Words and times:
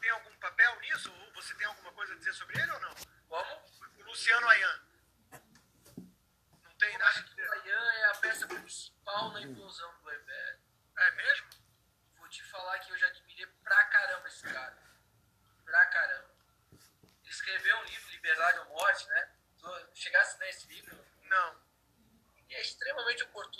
tem 0.00 0.10
algum 0.10 0.34
papel 0.36 0.80
nisso? 0.80 1.12
Ou 1.12 1.32
você 1.34 1.54
tem 1.54 1.66
alguma 1.66 1.92
coisa 1.92 2.12
a 2.14 2.16
dizer 2.16 2.32
sobre 2.34 2.60
ele 2.60 2.70
ou 2.72 2.80
não? 2.80 2.94
Como? 3.28 3.64
O 3.98 4.02
Luciano 4.04 4.48
Ayan. 4.48 4.80
Não 6.62 6.74
tem 6.78 6.98
nada 6.98 7.18
a 7.18 7.22
dizer. 7.22 7.48
Ryan 7.50 7.92
é 7.92 8.04
a 8.06 8.14
peça 8.16 8.46
principal 8.46 9.32
na 9.32 9.40
implosão 9.42 9.92
do 10.02 10.10
MBL. 10.10 10.58
É 10.96 11.10
mesmo? 11.12 11.48
Vou 12.16 12.28
te 12.28 12.42
falar 12.44 12.78
que 12.80 12.92
eu 12.92 12.98
já 12.98 13.06
admirei 13.08 13.46
pra 13.62 13.84
caramba 13.86 14.28
esse 14.28 14.42
cara. 14.44 14.78
Pra 15.64 15.86
caramba. 15.86 16.34
Ele 16.72 17.30
escreveu 17.30 17.76
um 17.78 17.84
livro, 17.84 18.10
Liberdade 18.10 18.58
ou 18.60 18.66
Morte, 18.66 19.06
né? 19.08 19.30
Chegasse 19.94 20.38
nesse 20.40 20.66
livro, 20.66 20.94
Não. 21.22 21.58
e 22.50 22.54
é 22.54 22.60
extremamente 22.60 23.22
oportuno 23.24 23.53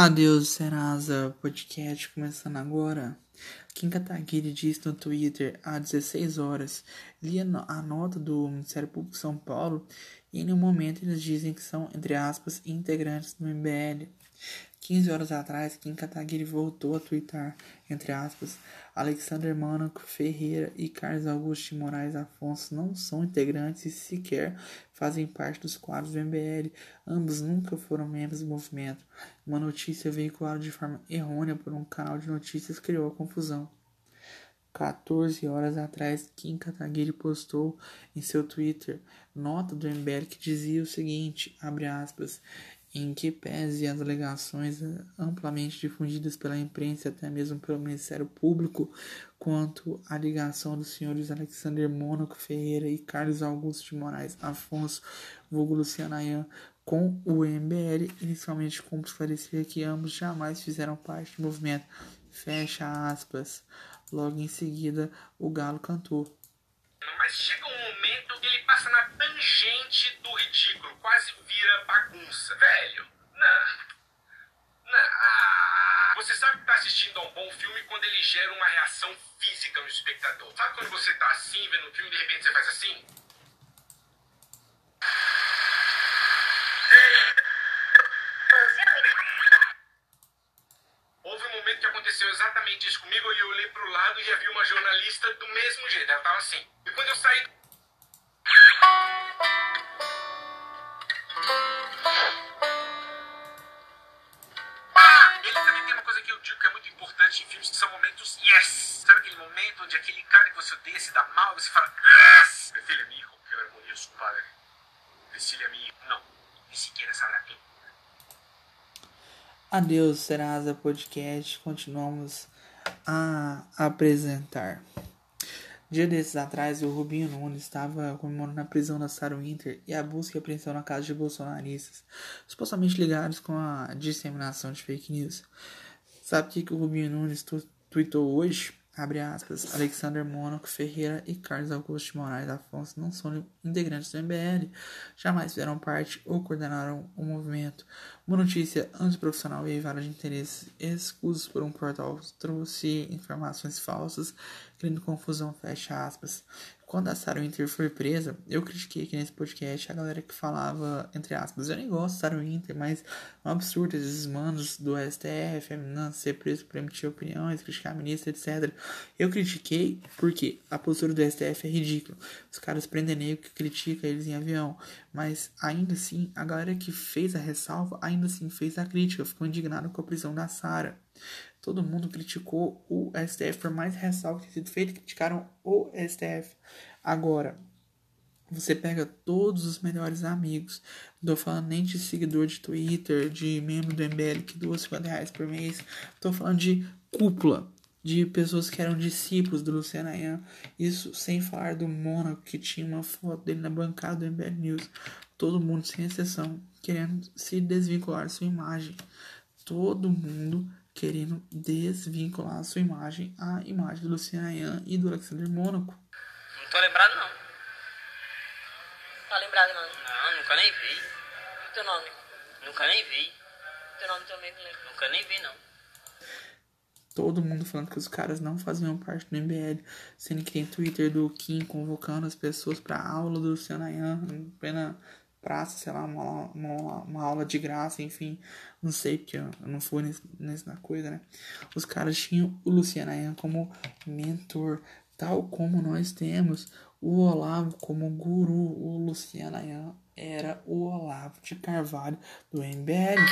Adeus, 0.00 0.50
Serasa 0.50 1.34
Podcast 1.42 2.08
começando 2.10 2.56
agora. 2.56 3.18
Kim 3.74 3.90
Kataguiri 3.90 4.52
disse 4.52 4.86
no 4.86 4.92
Twitter 4.92 5.58
há 5.64 5.76
16 5.76 6.38
horas, 6.38 6.84
li 7.20 7.40
a 7.40 7.44
nota 7.82 8.16
do 8.16 8.46
Ministério 8.46 8.86
Público 8.86 9.16
de 9.16 9.20
São 9.20 9.36
Paulo 9.36 9.84
e 10.32 10.40
em 10.40 10.52
um 10.52 10.56
momento 10.56 11.02
eles 11.02 11.20
dizem 11.20 11.52
que 11.52 11.60
são, 11.60 11.88
entre 11.92 12.14
aspas, 12.14 12.62
integrantes 12.64 13.34
do 13.34 13.44
MBL. 13.44 14.06
15 14.88 15.10
horas 15.10 15.32
atrás, 15.32 15.76
Kim 15.76 15.94
Kataguiri 15.94 16.44
voltou 16.44 16.96
a 16.96 16.98
twittar, 16.98 17.54
entre 17.90 18.10
aspas, 18.10 18.56
Alexander 18.94 19.54
Mônaco 19.54 20.00
Ferreira 20.00 20.72
e 20.74 20.88
Carlos 20.88 21.26
Augusto 21.26 21.74
Moraes 21.74 22.16
Afonso 22.16 22.74
não 22.74 22.94
são 22.94 23.22
integrantes 23.22 23.84
e 23.84 23.90
sequer 23.90 24.58
fazem 24.94 25.26
parte 25.26 25.60
dos 25.60 25.76
quadros 25.76 26.14
do 26.14 26.18
MBL. 26.18 26.72
Ambos 27.06 27.42
nunca 27.42 27.76
foram 27.76 28.08
membros 28.08 28.40
do 28.40 28.46
movimento. 28.46 29.04
Uma 29.46 29.58
notícia 29.58 30.10
veiculada 30.10 30.58
de 30.58 30.70
forma 30.70 31.02
errônea 31.10 31.54
por 31.54 31.74
um 31.74 31.84
canal 31.84 32.16
de 32.16 32.26
notícias 32.26 32.80
criou 32.80 33.08
a 33.08 33.14
confusão. 33.14 33.68
14 34.72 35.46
horas 35.48 35.76
atrás, 35.76 36.30
Kim 36.34 36.56
Kataguiri 36.56 37.12
postou 37.12 37.76
em 38.16 38.22
seu 38.22 38.42
Twitter 38.42 39.00
nota 39.34 39.74
do 39.74 39.88
MBL 39.88 40.26
que 40.28 40.38
dizia 40.38 40.82
o 40.82 40.86
seguinte, 40.86 41.56
abre 41.60 41.86
aspas, 41.86 42.40
em 42.94 43.12
que 43.12 43.30
pese 43.30 43.86
as 43.86 44.00
alegações 44.00 44.82
eh, 44.82 45.04
amplamente 45.18 45.78
difundidas 45.78 46.36
pela 46.36 46.56
imprensa, 46.56 47.10
até 47.10 47.28
mesmo 47.28 47.58
pelo 47.58 47.78
Ministério 47.78 48.26
Público, 48.26 48.92
quanto 49.38 50.00
à 50.08 50.16
ligação 50.16 50.76
dos 50.76 50.88
senhores 50.88 51.30
Alexander 51.30 51.88
Mônaco 51.88 52.36
Ferreira 52.36 52.88
e 52.88 52.98
Carlos 52.98 53.42
Augusto 53.42 53.90
de 53.90 53.96
Moraes 53.96 54.36
Afonso, 54.40 55.02
vulgo 55.50 55.74
Luciano 55.74 56.14
Ayan, 56.14 56.46
com 56.84 57.20
o 57.24 57.44
MBL, 57.44 58.10
inicialmente 58.22 58.82
como 58.82 59.02
esclarecer 59.02 59.66
que 59.66 59.84
ambos 59.84 60.12
jamais 60.12 60.62
fizeram 60.62 60.96
parte 60.96 61.36
do 61.36 61.42
movimento. 61.42 61.84
Fecha 62.30 63.10
aspas. 63.10 63.62
Logo 64.10 64.40
em 64.40 64.48
seguida, 64.48 65.12
o 65.38 65.50
Galo 65.50 65.78
cantou. 65.78 66.34
Mas 67.18 67.32
chega 67.32 67.66
um 67.66 67.94
momento 67.94 68.40
que 68.40 68.46
ele 68.46 68.64
passa 68.64 68.88
na 68.88 69.02
tangente 69.10 70.18
do 70.22 70.34
ridículo, 70.34 70.96
quase 71.02 71.32
vira 71.46 71.84
bagunça. 72.18 72.54
Velho, 72.56 73.06
não. 73.34 73.66
Não. 74.86 74.98
Ah, 74.98 76.12
Você 76.16 76.34
sabe 76.34 76.58
que 76.58 76.64
tá 76.66 76.74
assistindo 76.74 77.18
a 77.18 77.22
um 77.22 77.30
bom 77.32 77.50
filme 77.52 77.82
quando 77.84 78.04
ele 78.04 78.22
gera 78.22 78.52
uma 78.52 78.66
reação 78.66 79.14
física 79.38 79.80
no 79.80 79.86
espectador. 79.86 80.52
Sabe 80.56 80.74
quando 80.74 80.90
você 80.90 81.14
tá 81.14 81.28
assim, 81.28 81.68
vendo 81.70 81.88
o 81.88 81.92
filme 81.92 82.08
e 82.08 82.12
de 82.12 82.18
repente 82.18 82.44
você 82.44 82.52
faz 82.52 82.68
assim? 82.68 83.06
Houve 91.22 91.44
um 91.44 91.50
momento 91.50 91.80
que 91.80 91.86
aconteceu 91.86 92.28
exatamente 92.30 92.88
isso 92.88 93.00
comigo 93.00 93.32
e 93.32 93.38
eu 93.38 93.48
olhei 93.48 93.68
pro 93.68 93.90
lado 93.90 94.20
e 94.20 94.32
havia 94.32 94.50
uma 94.50 94.64
jornalista 94.64 95.32
do 95.34 95.48
mesmo 95.48 95.90
jeito. 95.90 96.10
Ela 96.10 96.22
tava 96.22 96.38
assim. 96.38 96.66
E 96.86 96.90
quando 96.90 97.08
eu 97.08 97.16
saí 97.16 97.57
você 110.58 110.74
odeia 110.74 110.98
se 110.98 111.12
dá 111.12 111.24
mal 111.36 111.54
você 111.54 111.70
fala 111.70 111.86
yes? 111.86 112.72
Meu 112.74 112.82
filho 112.82 113.04
amigo, 113.04 113.30
eu 113.52 113.60
era 113.60 113.94
isso, 113.94 114.10
padre. 114.18 114.42
Decile 115.32 115.64
amigo, 115.64 115.96
não. 116.08 116.20
Ni 116.68 116.76
siquiera 116.76 117.14
sabrá 117.14 117.40
quem. 117.42 117.56
Adeus, 119.70 120.18
Serasa 120.18 120.74
Podcast. 120.74 121.60
Continuamos 121.60 122.48
a 123.06 123.62
apresentar. 123.76 124.82
Dia 125.88 126.08
desses 126.08 126.34
atrás, 126.34 126.82
o 126.82 126.90
Rubinho 126.90 127.28
Nunes 127.28 127.62
estava 127.62 128.18
comemorando 128.18 128.60
a 128.60 128.64
prisão 128.64 128.98
da 128.98 129.08
Sarah 129.08 129.36
Winter 129.36 129.80
e 129.86 129.94
a 129.94 130.02
busca 130.02 130.38
e 130.38 130.40
apreensão 130.40 130.74
na 130.74 130.82
casa 130.82 131.06
de 131.06 131.14
bolsonaristas, 131.14 132.02
supostamente 132.48 133.00
ligados 133.00 133.38
com 133.38 133.56
a 133.56 133.94
disseminação 133.94 134.72
de 134.72 134.82
fake 134.82 135.12
news. 135.12 135.44
Sabe 136.20 136.48
o 136.48 136.50
que, 136.50 136.62
que 136.64 136.74
o 136.74 136.76
Rubinho 136.76 137.10
Nunes 137.10 137.44
tu 137.44 137.62
tweetou 137.88 138.34
hoje? 138.34 138.77
Abre 138.98 139.20
aspas, 139.20 139.76
Alexander 139.76 140.24
Mônaco 140.24 140.66
Ferreira 140.66 141.22
e 141.24 141.36
Carlos 141.36 141.70
Augusto 141.70 142.18
Moraes 142.18 142.48
Afonso 142.48 142.98
não 142.98 143.12
são 143.12 143.46
integrantes 143.64 144.10
do 144.10 144.18
MBL, 144.18 144.72
jamais 145.16 145.52
fizeram 145.52 145.78
parte 145.78 146.20
ou 146.24 146.42
coordenaram 146.42 147.08
o 147.14 147.24
movimento. 147.24 147.86
Uma 148.26 148.38
notícia 148.38 148.90
antiprofissional 148.98 149.68
e 149.68 149.78
vara 149.78 150.00
de 150.00 150.08
interesses 150.08 150.70
excusos 150.80 151.46
por 151.46 151.62
um 151.62 151.70
portal 151.70 152.18
trouxe 152.40 153.06
informações 153.12 153.78
falsas, 153.78 154.34
criando 154.80 155.00
confusão, 155.00 155.52
fecha 155.52 156.04
aspas. 156.04 156.42
Quando 156.88 157.08
a 157.08 157.14
Sarah 157.14 157.42
Winter 157.42 157.68
foi 157.68 157.90
presa, 157.90 158.34
eu 158.48 158.62
critiquei 158.62 159.02
aqui 159.02 159.14
nesse 159.14 159.30
podcast 159.30 159.92
a 159.92 159.94
galera 159.94 160.22
que 160.22 160.32
falava, 160.32 161.10
entre 161.14 161.34
aspas, 161.34 161.68
eu 161.68 161.76
nem 161.76 161.86
gosto 161.86 162.14
de 162.14 162.20
Sarah 162.22 162.38
Winter, 162.38 162.74
mas 162.74 163.04
é 163.44 163.48
um 163.48 163.52
absurdo 163.52 163.94
esses 163.94 164.24
manos 164.24 164.78
do 164.78 164.94
STF, 164.96 165.76
menina 165.76 166.10
ser 166.12 166.38
preso 166.38 166.64
por 166.64 166.78
emitir 166.78 167.06
opiniões, 167.06 167.60
criticar 167.60 167.92
a 167.92 167.94
ministra, 167.94 168.30
etc. 168.30 168.72
Eu 169.18 169.28
critiquei 169.28 170.00
porque 170.16 170.60
a 170.70 170.78
postura 170.78 171.12
do 171.12 171.20
STF 171.30 171.66
é 171.66 171.70
ridícula. 171.70 172.16
Os 172.50 172.58
caras 172.58 172.86
prendem 172.86 173.16
negro 173.16 173.42
que 173.42 173.50
critica 173.50 174.06
eles 174.06 174.26
em 174.26 174.34
avião, 174.34 174.74
mas 175.12 175.50
ainda 175.60 175.92
assim, 175.92 176.32
a 176.34 176.42
galera 176.42 176.74
que 176.74 176.90
fez 176.90 177.36
a 177.36 177.38
ressalva, 177.38 177.98
ainda 178.00 178.24
assim 178.24 178.48
fez 178.48 178.78
a 178.78 178.86
crítica, 178.86 179.26
ficou 179.26 179.46
indignado 179.46 179.90
com 179.90 180.00
a 180.00 180.04
prisão 180.04 180.34
da 180.34 180.48
Sarah. 180.48 180.96
Todo 181.68 181.82
mundo 181.82 182.08
criticou 182.08 182.82
o 182.88 183.12
STF, 183.14 183.58
por 183.58 183.70
mais 183.70 183.94
ressalva 183.94 184.40
que 184.40 184.46
tenha 184.46 184.54
sido 184.54 184.70
feita, 184.70 184.94
criticaram 184.94 185.46
o 185.62 185.90
STF. 185.92 186.56
Agora, 187.04 187.58
você 188.50 188.74
pega 188.74 189.04
todos 189.04 189.66
os 189.66 189.80
melhores 189.80 190.24
amigos, 190.24 190.80
não 191.22 191.34
tô 191.34 191.36
falando 191.36 191.66
nem 191.66 191.84
de 191.84 191.98
seguidor 191.98 192.46
de 192.46 192.60
Twitter, 192.60 193.28
de 193.28 193.60
membro 193.60 193.94
do 193.94 194.02
MBL 194.02 194.44
que 194.46 194.56
doa 194.56 194.78
50 194.78 195.10
reais 195.10 195.30
por 195.30 195.46
mês, 195.46 195.84
tô 196.18 196.32
falando 196.32 196.56
de 196.56 196.88
cúpula, 197.12 197.70
de 198.02 198.24
pessoas 198.24 198.70
que 198.70 198.80
eram 198.80 198.96
discípulos 198.96 199.60
do 199.60 199.70
Luciano 199.70 200.08
Ayan, 200.08 200.40
isso 200.78 201.12
sem 201.12 201.42
falar 201.42 201.76
do 201.76 201.86
Mônaco, 201.86 202.40
que 202.40 202.56
tinha 202.56 202.86
uma 202.86 203.02
foto 203.02 203.44
dele 203.44 203.60
na 203.60 203.68
bancada 203.68 204.20
do 204.20 204.32
MBL 204.32 204.58
News, 204.58 204.90
todo 205.36 205.60
mundo, 205.60 205.86
sem 205.86 206.06
exceção, 206.06 206.58
querendo 206.80 207.28
se 207.36 207.60
desvincular 207.60 208.22
da 208.22 208.30
sua 208.30 208.46
imagem, 208.46 208.96
todo 209.66 210.08
mundo 210.08 210.66
querendo 210.98 211.40
desvincular 211.52 212.58
a 212.58 212.64
sua 212.64 212.80
imagem 212.80 213.32
à 213.38 213.60
imagem 213.64 214.02
do 214.02 214.10
Luciano 214.10 214.48
Ayan 214.48 214.82
e 214.84 214.98
do 214.98 215.06
Alexander 215.06 215.48
Mônaco. 215.48 215.94
Não 215.94 216.70
tô 216.70 216.80
lembrado, 216.80 217.14
não. 217.14 217.28
Tá 219.28 219.38
lembrado, 219.38 219.74
não, 219.74 219.82
Não, 219.82 220.36
nunca 220.38 220.56
nem 220.56 220.72
vi. 220.72 221.00
E 221.68 221.72
teu 221.72 221.84
nome? 221.84 222.08
Nunca 222.66 222.86
nem 222.88 223.04
vi. 223.04 223.32
Teu 224.00 224.08
nome 224.08 224.24
também 224.26 224.52
não 224.52 224.64
lembro. 224.64 224.80
Nunca 224.90 225.08
nem 225.10 225.24
vi, 225.24 225.40
não. 225.40 225.54
Todo 227.14 227.44
mundo 227.44 227.64
falando 227.64 227.90
que 227.90 227.98
os 227.98 228.08
caras 228.08 228.40
não 228.40 228.58
faziam 228.58 228.98
parte 228.98 229.24
do 229.30 229.36
MBL, 229.36 229.80
sendo 230.16 230.42
que 230.42 230.50
tem 230.50 230.66
Twitter 230.66 231.12
do 231.12 231.30
Kim 231.30 231.64
convocando 231.64 232.26
as 232.26 232.34
pessoas 232.34 232.80
pra 232.80 233.00
aula 233.00 233.38
do 233.38 233.50
Luciano 233.50 233.84
Ayan, 233.84 234.20
em 234.32 234.50
plena 234.50 235.00
praça, 235.48 235.78
sei 235.78 235.90
lá, 235.90 236.04
uma, 236.04 236.50
uma, 236.54 237.02
uma 237.04 237.24
aula 237.24 237.42
de 237.42 237.58
graça, 237.58 238.02
enfim, 238.02 238.38
não 238.82 238.92
sei, 238.92 239.16
porque 239.16 239.38
eu 239.38 239.48
não 239.62 239.80
fui 239.80 240.14
nessa 240.38 240.76
coisa, 240.76 241.10
né? 241.10 241.22
Os 241.74 241.86
caras 241.86 242.18
tinham 242.18 242.54
o 242.66 242.70
Luciano 242.70 243.10
Ayan 243.10 243.32
como 243.32 243.72
mentor, 244.06 244.82
tal 245.16 245.44
como 245.44 245.80
nós 245.80 246.12
temos 246.12 246.70
o 247.00 247.20
Olavo 247.20 247.74
como 247.78 248.10
guru. 248.10 248.52
O 248.52 249.06
Luciano 249.06 249.56
Ayan 249.56 249.94
era 250.14 250.62
o 250.66 250.82
Olavo 250.82 251.40
de 251.42 251.54
Carvalho 251.54 252.18
do 252.52 252.62
MBL. 252.62 253.24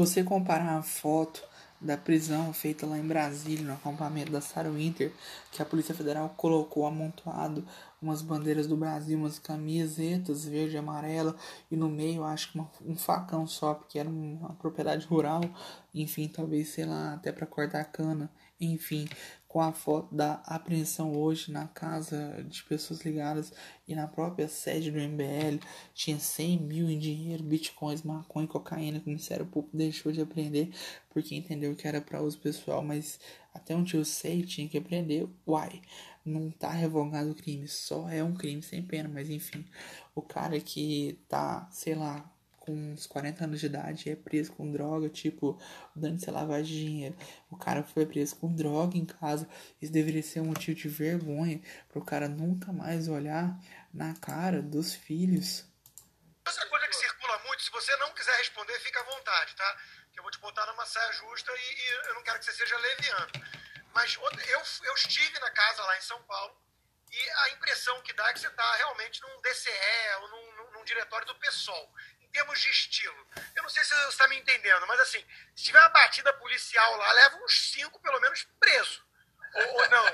Você 0.00 0.24
comparar 0.24 0.78
a 0.78 0.82
foto 0.82 1.42
da 1.78 1.94
prisão 1.94 2.54
feita 2.54 2.86
lá 2.86 2.98
em 2.98 3.06
Brasília, 3.06 3.66
no 3.66 3.74
acampamento 3.74 4.32
da 4.32 4.40
Sarah 4.40 4.70
Winter, 4.70 5.12
que 5.52 5.60
a 5.60 5.64
Polícia 5.64 5.94
Federal 5.94 6.32
colocou 6.38 6.86
amontoado 6.86 7.62
umas 8.00 8.22
bandeiras 8.22 8.66
do 8.66 8.78
Brasil, 8.78 9.18
umas 9.18 9.38
camisetas 9.38 10.46
verde 10.46 10.74
e 10.74 10.78
amarela, 10.78 11.36
e 11.70 11.76
no 11.76 11.90
meio 11.90 12.24
acho 12.24 12.50
que 12.50 12.58
uma- 12.58 12.70
um 12.86 12.96
facão 12.96 13.46
só, 13.46 13.74
porque 13.74 13.98
era 13.98 14.08
uma 14.08 14.54
propriedade 14.54 15.06
rural, 15.06 15.42
enfim, 15.94 16.28
talvez, 16.28 16.68
sei 16.68 16.86
lá, 16.86 17.12
até 17.12 17.30
para 17.30 17.46
cortar 17.46 17.84
cana, 17.84 18.30
enfim, 18.58 19.06
com 19.50 19.60
a 19.60 19.72
foto 19.72 20.14
da 20.14 20.34
apreensão 20.46 21.12
hoje 21.12 21.50
na 21.50 21.66
casa 21.66 22.40
de 22.48 22.62
pessoas 22.62 23.00
ligadas 23.00 23.52
e 23.86 23.96
na 23.96 24.06
própria 24.06 24.46
sede 24.46 24.92
do 24.92 24.98
MBL, 25.00 25.58
tinha 25.92 26.20
100 26.20 26.60
mil 26.60 26.88
em 26.88 26.96
dinheiro, 26.96 27.42
bitcoins, 27.42 28.04
maconha 28.04 28.44
e 28.44 28.48
cocaína, 28.48 29.00
que 29.00 29.06
o 29.06 29.08
Ministério 29.08 29.44
Público 29.44 29.76
deixou 29.76 30.12
de 30.12 30.20
apreender 30.20 30.70
porque 31.08 31.34
entendeu 31.34 31.74
que 31.74 31.88
era 31.88 32.00
para 32.00 32.22
uso 32.22 32.38
pessoal, 32.38 32.80
mas 32.80 33.18
até 33.52 33.74
onde 33.74 33.96
eu 33.96 34.04
sei 34.04 34.44
tinha 34.44 34.68
que 34.68 34.78
apreender, 34.78 35.28
uai, 35.44 35.82
não 36.24 36.48
tá 36.52 36.70
revogado 36.70 37.32
o 37.32 37.34
crime, 37.34 37.66
só 37.66 38.08
é 38.08 38.22
um 38.22 38.34
crime 38.34 38.62
sem 38.62 38.80
pena, 38.80 39.08
mas 39.12 39.28
enfim, 39.28 39.66
o 40.14 40.22
cara 40.22 40.60
que 40.60 41.18
tá, 41.28 41.68
sei 41.72 41.96
lá, 41.96 42.24
com 42.70 42.92
uns 42.92 43.06
40 43.06 43.44
anos 43.44 43.60
de 43.60 43.66
idade 43.66 44.10
é 44.10 44.14
preso 44.16 44.52
com 44.52 44.70
droga, 44.70 45.08
tipo, 45.08 45.60
dando 45.94 46.20
se 46.20 46.30
lavagem 46.30 46.64
de 46.66 46.84
dinheiro. 46.84 47.16
O 47.50 47.56
cara 47.56 47.82
foi 47.82 48.06
preso 48.06 48.36
com 48.36 48.54
droga 48.54 48.96
em 48.96 49.04
casa. 49.04 49.48
Isso 49.82 49.92
deveria 49.92 50.22
ser 50.22 50.40
um 50.40 50.46
motivo 50.46 50.78
de 50.78 50.88
vergonha 50.88 51.60
pro 51.88 52.04
cara 52.04 52.28
nunca 52.28 52.72
mais 52.72 53.08
olhar 53.08 53.58
na 53.92 54.14
cara 54.14 54.62
dos 54.62 54.94
filhos. 54.94 55.64
Essa 56.46 56.64
coisa 56.66 56.86
que 56.86 56.96
circula 56.96 57.38
muito, 57.46 57.62
se 57.62 57.70
você 57.70 57.94
não 57.96 58.12
quiser 58.12 58.36
responder, 58.38 58.78
fica 58.80 59.00
à 59.00 59.04
vontade, 59.04 59.54
tá? 59.56 59.76
Que 60.12 60.18
eu 60.20 60.22
vou 60.22 60.30
te 60.32 60.38
botar 60.40 60.66
numa 60.66 60.86
saia 60.86 61.12
justa 61.12 61.50
e, 61.52 61.56
e 61.56 62.08
eu 62.08 62.14
não 62.14 62.22
quero 62.22 62.38
que 62.38 62.44
você 62.44 62.52
seja 62.52 62.76
leviano. 62.78 63.32
Mas 63.94 64.14
eu, 64.14 64.62
eu 64.88 64.94
estive 64.94 65.38
na 65.40 65.50
casa 65.50 65.82
lá 65.82 65.98
em 65.98 66.02
São 66.02 66.22
Paulo 66.22 66.54
e 67.12 67.30
a 67.30 67.50
impressão 67.50 68.00
que 68.02 68.12
dá 68.12 68.28
é 68.28 68.32
que 68.32 68.38
você 68.40 68.46
está 68.46 68.76
realmente 68.76 69.20
num 69.22 69.40
DCE 69.42 69.70
ou 70.22 70.28
num, 70.28 70.56
num- 70.56 70.72
num 70.78 70.84
diretório 70.84 71.26
do 71.26 71.34
PSOL. 71.36 71.92
Termos 72.32 72.60
de 72.60 72.70
estilo. 72.70 73.26
Eu 73.56 73.62
não 73.62 73.70
sei 73.70 73.82
se 73.82 73.94
você 73.94 74.08
está 74.08 74.28
me 74.28 74.36
entendendo, 74.36 74.86
mas 74.86 75.00
assim, 75.00 75.24
se 75.54 75.64
tiver 75.64 75.80
uma 75.80 75.88
batida 75.88 76.32
policial 76.34 76.96
lá, 76.96 77.12
leva 77.12 77.36
uns 77.36 77.72
cinco, 77.72 78.00
pelo 78.00 78.20
menos, 78.20 78.46
preso. 78.58 79.02
Ou, 79.54 79.74
ou 79.74 79.90
não. 79.90 80.06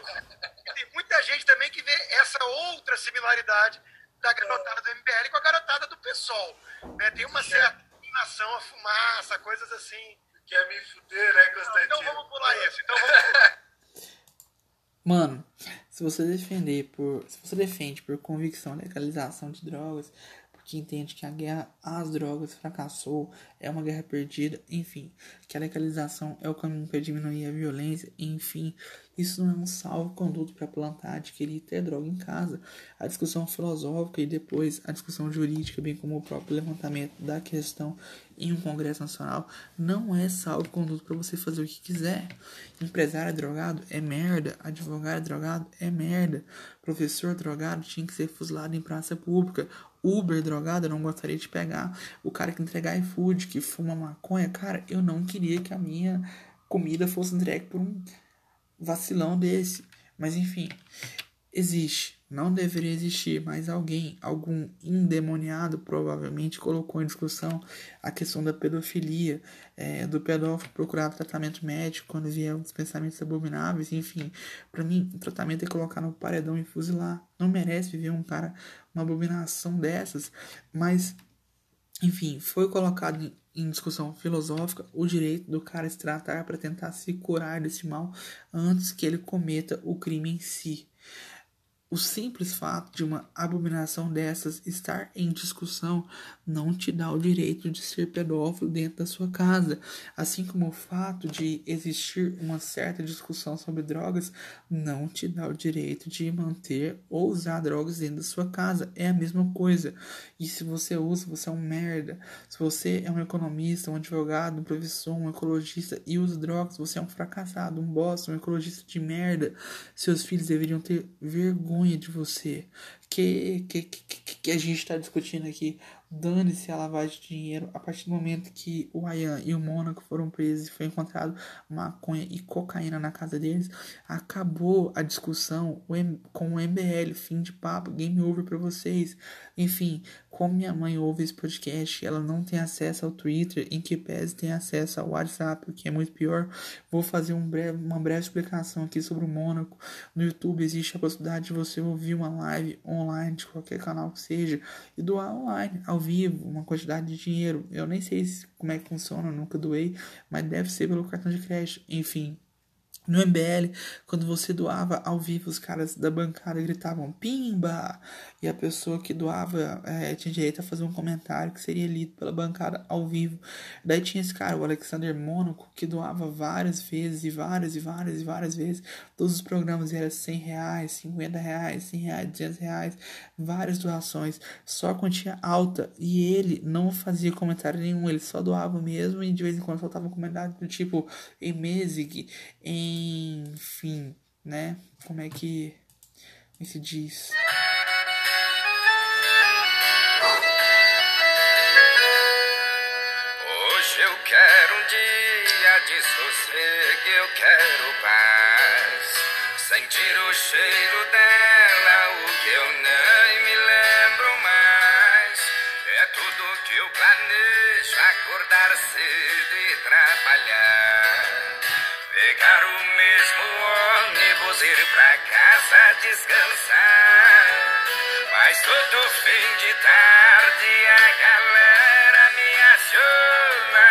Tem 0.74 0.90
muita 0.92 1.22
gente 1.22 1.44
também 1.44 1.70
que 1.70 1.82
vê 1.82 1.92
essa 2.14 2.42
outra 2.44 2.96
similaridade 2.96 3.80
da 4.20 4.32
garotada 4.32 4.80
do 4.80 4.90
MBL 4.90 5.30
com 5.30 5.36
a 5.36 5.40
garotada 5.40 5.86
do 5.88 5.96
PSOL. 5.98 6.58
né? 6.98 7.10
Tem 7.10 7.26
uma 7.26 7.42
certa 7.42 7.84
inclinação 7.98 8.54
a 8.54 8.60
fumaça, 8.60 9.38
coisas 9.40 9.70
assim. 9.72 10.18
Quer 10.46 10.66
me 10.68 10.80
fuder, 10.86 11.34
né, 11.34 11.46
Constantino? 11.50 11.84
Então 11.84 12.02
vamos 12.02 12.28
pular 12.28 12.66
isso. 12.66 12.80
Então 12.80 12.96
vamos 12.96 13.22
pular. 13.22 13.66
Mano, 15.04 15.46
se 15.88 16.02
você 16.02 16.24
defender 16.24 16.90
por. 16.90 17.24
Se 17.28 17.38
você 17.38 17.54
defende 17.54 18.02
por 18.02 18.18
convicção 18.18 18.72
a 18.72 18.76
legalização 18.76 19.52
de 19.52 19.64
drogas, 19.64 20.12
porque 20.66 20.78
entende 20.78 21.14
que 21.14 21.24
a 21.24 21.30
guerra 21.30 21.72
às 21.80 22.10
drogas 22.10 22.52
fracassou, 22.52 23.30
é 23.60 23.70
uma 23.70 23.82
guerra 23.82 24.02
perdida, 24.02 24.60
enfim, 24.68 25.12
que 25.46 25.56
a 25.56 25.60
legalização 25.60 26.36
é 26.40 26.48
o 26.48 26.56
caminho 26.56 26.88
para 26.88 26.98
diminuir 26.98 27.46
a 27.46 27.52
violência, 27.52 28.12
enfim, 28.18 28.74
isso 29.16 29.42
não 29.42 29.50
é 29.50 29.56
um 29.56 29.66
salvo-conduto 29.66 30.52
para 30.52 30.66
plantar, 30.66 31.14
adquirir 31.14 31.56
e 31.56 31.60
ter 31.60 31.82
droga 31.82 32.06
em 32.06 32.16
casa. 32.16 32.60
A 32.98 33.06
discussão 33.06 33.46
filosófica 33.46 34.20
e 34.20 34.26
depois 34.26 34.80
a 34.84 34.92
discussão 34.92 35.32
jurídica, 35.32 35.80
bem 35.80 35.96
como 35.96 36.16
o 36.16 36.22
próprio 36.22 36.56
levantamento 36.56 37.12
da 37.18 37.40
questão 37.40 37.96
em 38.38 38.52
um 38.52 38.60
Congresso 38.60 39.00
Nacional, 39.00 39.48
não 39.78 40.14
é 40.14 40.28
salvo-conduto 40.28 41.04
para 41.04 41.16
você 41.16 41.36
fazer 41.36 41.62
o 41.62 41.66
que 41.66 41.80
quiser. 41.80 42.28
Empresário 42.80 43.34
drogado 43.34 43.82
é 43.88 44.00
merda, 44.00 44.54
advogado 44.60 45.24
drogado 45.24 45.66
é 45.80 45.90
merda, 45.90 46.44
professor 46.82 47.34
drogado 47.34 47.82
tinha 47.82 48.06
que 48.06 48.12
ser 48.12 48.28
fuzilado 48.28 48.76
em 48.76 48.80
praça 48.82 49.16
pública, 49.16 49.66
Uber 50.02 50.42
drogado 50.42 50.86
eu 50.86 50.90
não 50.90 51.02
gostaria 51.02 51.36
de 51.36 51.48
pegar, 51.48 51.98
o 52.22 52.30
cara 52.30 52.52
que 52.52 52.62
entrega 52.62 52.96
iFood, 52.96 53.48
que 53.48 53.60
fuma 53.60 53.94
maconha, 53.94 54.48
cara, 54.48 54.84
eu 54.88 55.02
não 55.02 55.24
queria 55.24 55.60
que 55.60 55.72
a 55.72 55.78
minha 55.78 56.22
comida 56.68 57.08
fosse 57.08 57.34
entregue 57.34 57.66
por 57.66 57.80
um 57.80 58.00
vacilão 58.78 59.38
desse. 59.38 59.84
Mas 60.18 60.36
enfim, 60.36 60.68
existe. 61.52 62.16
Não 62.28 62.52
deveria 62.52 62.90
existir, 62.90 63.40
mas 63.40 63.68
alguém, 63.68 64.18
algum 64.20 64.68
endemoniado, 64.82 65.78
provavelmente 65.78 66.58
colocou 66.58 67.00
em 67.00 67.06
discussão 67.06 67.62
a 68.02 68.10
questão 68.10 68.42
da 68.42 68.52
pedofilia, 68.52 69.40
é, 69.76 70.08
do 70.08 70.20
pedófilo 70.20 70.72
procurar 70.72 71.10
tratamento 71.10 71.64
médico 71.64 72.08
quando 72.08 72.28
vier 72.28 72.56
uns 72.56 72.72
pensamentos 72.72 73.22
abomináveis, 73.22 73.92
enfim. 73.92 74.32
Pra 74.72 74.82
mim, 74.82 75.08
o 75.14 75.18
tratamento 75.18 75.64
é 75.64 75.68
colocar 75.68 76.00
no 76.00 76.12
paredão 76.12 76.58
e 76.58 76.64
fuzilar. 76.64 77.24
Não 77.38 77.48
merece 77.48 77.92
viver 77.92 78.10
um 78.10 78.24
cara, 78.24 78.52
uma 78.92 79.04
abominação 79.04 79.78
dessas, 79.78 80.32
mas 80.72 81.14
enfim, 82.02 82.40
foi 82.40 82.68
colocado 82.68 83.32
em- 83.56 83.70
discussão 83.70 84.14
filosófica 84.14 84.86
o 84.92 85.06
direito 85.06 85.50
do 85.50 85.60
cara 85.60 85.88
se 85.88 85.98
tratar 85.98 86.44
para 86.44 86.58
tentar 86.58 86.92
se 86.92 87.12
curar 87.14 87.60
desse 87.60 87.86
mal 87.86 88.12
antes 88.52 88.92
que 88.92 89.06
ele 89.06 89.18
cometa 89.18 89.80
o 89.84 89.96
crime 89.98 90.30
em 90.30 90.38
si. 90.40 90.88
O 91.88 91.96
simples 91.96 92.54
fato 92.54 92.96
de 92.96 93.04
uma 93.04 93.30
abominação 93.32 94.12
dessas 94.12 94.60
estar 94.66 95.08
em 95.14 95.30
discussão 95.30 96.04
não 96.44 96.74
te 96.74 96.90
dá 96.90 97.12
o 97.12 97.18
direito 97.18 97.70
de 97.70 97.80
ser 97.80 98.06
pedófilo 98.06 98.68
dentro 98.68 98.98
da 98.98 99.06
sua 99.06 99.28
casa. 99.28 99.78
Assim 100.16 100.44
como 100.44 100.68
o 100.68 100.72
fato 100.72 101.28
de 101.28 101.62
existir 101.64 102.36
uma 102.40 102.58
certa 102.58 103.04
discussão 103.04 103.56
sobre 103.56 103.84
drogas 103.84 104.32
não 104.68 105.06
te 105.06 105.28
dá 105.28 105.46
o 105.46 105.54
direito 105.54 106.10
de 106.10 106.30
manter 106.32 106.98
ou 107.08 107.28
usar 107.30 107.60
drogas 107.60 107.98
dentro 107.98 108.16
da 108.16 108.22
sua 108.22 108.50
casa. 108.50 108.90
É 108.96 109.08
a 109.08 109.14
mesma 109.14 109.48
coisa. 109.52 109.94
E 110.40 110.46
se 110.48 110.64
você 110.64 110.96
usa, 110.96 111.26
você 111.26 111.48
é 111.48 111.52
um 111.52 111.60
merda. 111.60 112.18
Se 112.48 112.58
você 112.58 113.02
é 113.06 113.10
um 113.12 113.20
economista, 113.20 113.92
um 113.92 113.96
advogado, 113.96 114.58
um 114.58 114.64
professor, 114.64 115.14
um 115.14 115.30
ecologista 115.30 116.02
e 116.04 116.18
usa 116.18 116.36
drogas, 116.36 116.78
você 116.78 116.98
é 116.98 117.02
um 117.02 117.08
fracassado, 117.08 117.80
um 117.80 117.86
bosta, 117.86 118.32
um 118.32 118.36
ecologista 118.36 118.82
de 118.84 118.98
merda. 118.98 119.54
Seus 119.94 120.24
filhos 120.24 120.48
deveriam 120.48 120.80
ter 120.80 121.08
vergonha 121.20 121.75
de 121.84 122.10
você. 122.10 122.64
Que, 123.08 123.64
que, 123.68 123.82
que, 123.82 124.36
que 124.42 124.50
a 124.50 124.58
gente 124.58 124.78
está 124.78 124.96
discutindo 124.96 125.46
aqui. 125.46 125.78
Dane-se 126.10 126.70
a 126.70 126.76
lavagem 126.76 127.20
de 127.20 127.28
dinheiro. 127.28 127.70
A 127.74 127.80
partir 127.80 128.04
do 128.04 128.14
momento 128.14 128.52
que 128.52 128.88
o 128.92 129.06
Ayan 129.06 129.40
e 129.44 129.54
o 129.54 129.60
Mônaco 129.60 130.02
foram 130.04 130.30
presos 130.30 130.68
e 130.68 130.70
foi 130.70 130.86
encontrado 130.86 131.36
maconha 131.68 132.26
e 132.30 132.38
cocaína 132.38 132.98
na 132.98 133.10
casa 133.10 133.38
deles, 133.38 133.68
acabou 134.06 134.92
a 134.94 135.02
discussão 135.02 135.82
com 136.32 136.54
o 136.54 136.60
MBL. 136.60 137.14
Fim 137.14 137.42
de 137.42 137.52
papo, 137.52 137.90
game 137.90 138.20
over 138.20 138.44
para 138.44 138.56
vocês. 138.56 139.16
Enfim, 139.56 140.02
como 140.36 140.52
minha 140.52 140.74
mãe 140.74 140.98
ouve 140.98 141.24
esse 141.24 141.32
podcast, 141.32 142.04
ela 142.04 142.20
não 142.20 142.44
tem 142.44 142.58
acesso 142.58 143.06
ao 143.06 143.10
Twitter, 143.10 143.66
em 143.70 143.80
que 143.80 143.96
pese 143.96 144.36
tem 144.36 144.52
acesso 144.52 145.00
ao 145.00 145.08
WhatsApp, 145.08 145.70
o 145.70 145.72
que 145.72 145.88
é 145.88 145.90
muito 145.90 146.12
pior. 146.12 146.50
Vou 146.90 147.02
fazer 147.02 147.32
um 147.32 147.40
breve, 147.40 147.82
uma 147.82 147.98
breve 147.98 148.20
explicação 148.20 148.84
aqui 148.84 149.00
sobre 149.00 149.24
o 149.24 149.28
Mônaco. 149.28 149.78
No 150.14 150.22
YouTube 150.22 150.62
existe 150.62 150.94
a 150.94 151.00
possibilidade 151.00 151.46
de 151.46 151.52
você 151.54 151.80
ouvir 151.80 152.14
uma 152.14 152.28
live 152.28 152.78
online 152.86 153.36
de 153.36 153.46
qualquer 153.46 153.78
canal 153.78 154.10
que 154.10 154.20
seja 154.20 154.60
e 154.96 155.02
doar 155.02 155.34
online, 155.34 155.80
ao 155.96 156.00
vivo, 156.00 156.46
uma 156.48 156.62
quantidade 156.62 157.06
de 157.06 157.16
dinheiro. 157.16 157.66
Eu 157.70 157.86
nem 157.86 158.00
sei 158.00 158.24
como 158.56 158.70
é 158.72 158.78
que 158.78 158.88
funciona, 158.88 159.32
nunca 159.32 159.58
doei, 159.58 159.96
mas 160.30 160.44
deve 160.44 160.70
ser 160.70 160.88
pelo 160.88 161.04
cartão 161.04 161.32
de 161.32 161.38
crédito. 161.38 161.84
Enfim, 161.88 162.38
no 163.06 163.20
MBL, 163.20 163.72
quando 164.06 164.26
você 164.26 164.52
doava 164.52 165.02
ao 165.04 165.18
vivo, 165.18 165.48
os 165.48 165.58
caras 165.58 165.94
da 165.94 166.10
bancada 166.10 166.60
gritavam 166.60 167.12
pimba! 167.12 168.00
E 168.42 168.48
a 168.48 168.54
pessoa 168.54 169.00
que 169.00 169.14
doava 169.14 169.80
é, 169.84 170.14
tinha 170.14 170.32
direito 170.32 170.60
a 170.60 170.64
fazer 170.64 170.84
um 170.84 170.92
comentário 170.92 171.52
que 171.52 171.60
seria 171.60 171.86
lido 171.86 172.12
pela 172.12 172.32
bancada 172.32 172.84
ao 172.88 173.06
vivo. 173.06 173.38
Daí 173.84 174.00
tinha 174.00 174.20
esse 174.20 174.34
cara, 174.34 174.56
o 174.56 174.64
Alexander 174.64 175.14
Mônaco, 175.14 175.70
que 175.74 175.86
doava 175.86 176.30
várias 176.30 176.82
vezes, 176.82 177.24
e 177.24 177.30
várias, 177.30 177.76
e 177.76 177.80
várias, 177.80 178.20
e 178.20 178.24
várias 178.24 178.54
vezes. 178.54 178.82
Todos 179.16 179.34
os 179.34 179.42
programas 179.42 179.92
eram 179.92 180.10
100 180.10 180.38
reais, 180.38 180.92
50 180.92 181.38
reais, 181.38 181.82
100 181.84 182.00
reais, 182.00 182.28
200 182.30 182.58
reais, 182.58 182.98
várias 183.38 183.78
doações, 183.78 184.40
só 184.64 184.94
quantia 184.94 185.38
alta. 185.42 185.90
E 185.98 186.34
ele 186.34 186.60
não 186.64 186.90
fazia 186.90 187.32
comentário 187.32 187.80
nenhum, 187.80 188.08
ele 188.08 188.20
só 188.20 188.42
doava 188.42 188.80
mesmo 188.80 189.22
e 189.22 189.32
de 189.32 189.42
vez 189.42 189.56
em 189.56 189.60
quando 189.60 189.80
soltava 189.80 190.06
um 190.06 190.10
comentário 190.10 190.54
do 190.60 190.66
tipo 190.66 191.06
em 191.40 191.52
Mesig, 191.52 192.28
em 192.62 192.95
enfim, 192.96 194.16
né? 194.44 194.76
Como 195.04 195.20
é 195.20 195.28
que, 195.28 195.76
se 196.64 196.80
diz? 196.80 197.30
Hoje 203.68 204.00
eu 204.00 204.16
quero 204.24 204.74
um 204.76 204.86
dia 204.86 205.78
de 205.86 206.02
sossego, 206.02 207.08
eu 207.08 207.28
quero 207.34 208.02
paz. 208.02 209.04
Sentir 209.68 210.18
o 210.18 210.34
cheiro 210.34 211.04
dela, 211.12 212.24
o 212.24 212.26
que 212.42 212.48
eu 212.48 212.66
nem 212.72 213.44
me 213.44 213.54
lembro 213.54 214.42
mais. 214.42 215.40
É 216.02 216.06
tudo 216.06 216.62
que 216.64 216.76
eu 216.76 216.88
planejo, 216.90 217.96
acordar 218.00 218.76
cedo 218.76 219.25
descansar. 226.06 227.46
Mas 228.32 228.62
todo 228.62 229.10
fim 229.10 229.56
de 229.58 229.74
tarde 229.74 230.72
a 230.86 231.06
galera 231.24 232.30
me 232.36 232.50
aciona. 232.74 233.90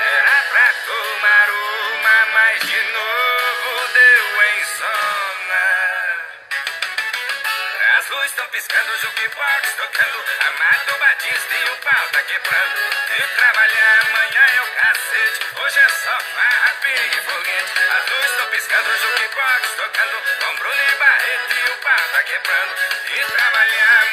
Era 0.00 0.36
pra 0.50 0.68
tomar 0.86 1.48
uma, 1.50 2.26
mas 2.34 2.60
de 2.62 2.82
novo 2.82 3.88
deu 3.94 4.26
insônia. 4.58 5.70
As 7.98 8.08
luzes 8.10 8.30
estão 8.30 8.48
piscando, 8.48 8.96
jukebox 8.98 9.74
tocando 9.76 10.24
Amado 10.48 10.98
Batista 10.98 11.54
e 11.54 11.70
o 11.70 11.76
pau 11.76 12.08
tá 12.12 12.22
quebrando 12.22 12.80
E 13.18 13.36
trabalhar 13.36 14.00
amanhã 14.06 14.44
é 14.54 14.60
o 14.62 14.66
cacete 14.74 15.40
Hoje 15.62 15.78
é 15.78 15.88
só 15.88 16.20
farra, 16.20 16.74
perigo 16.82 17.16
e 17.16 17.20
foguete 17.22 17.72
As 17.96 18.10
luzes 18.10 18.30
estão 18.30 18.46
piscando, 18.48 18.98
jukebox 18.98 19.70
tocando 19.76 20.16
Com 20.40 20.56
Bruno 20.56 20.82
e 20.82 20.94
preocupar, 21.76 22.08
tá 22.12 22.22
quebrando 22.24 22.74
e 23.10 23.32
trabalhando. 23.32 24.05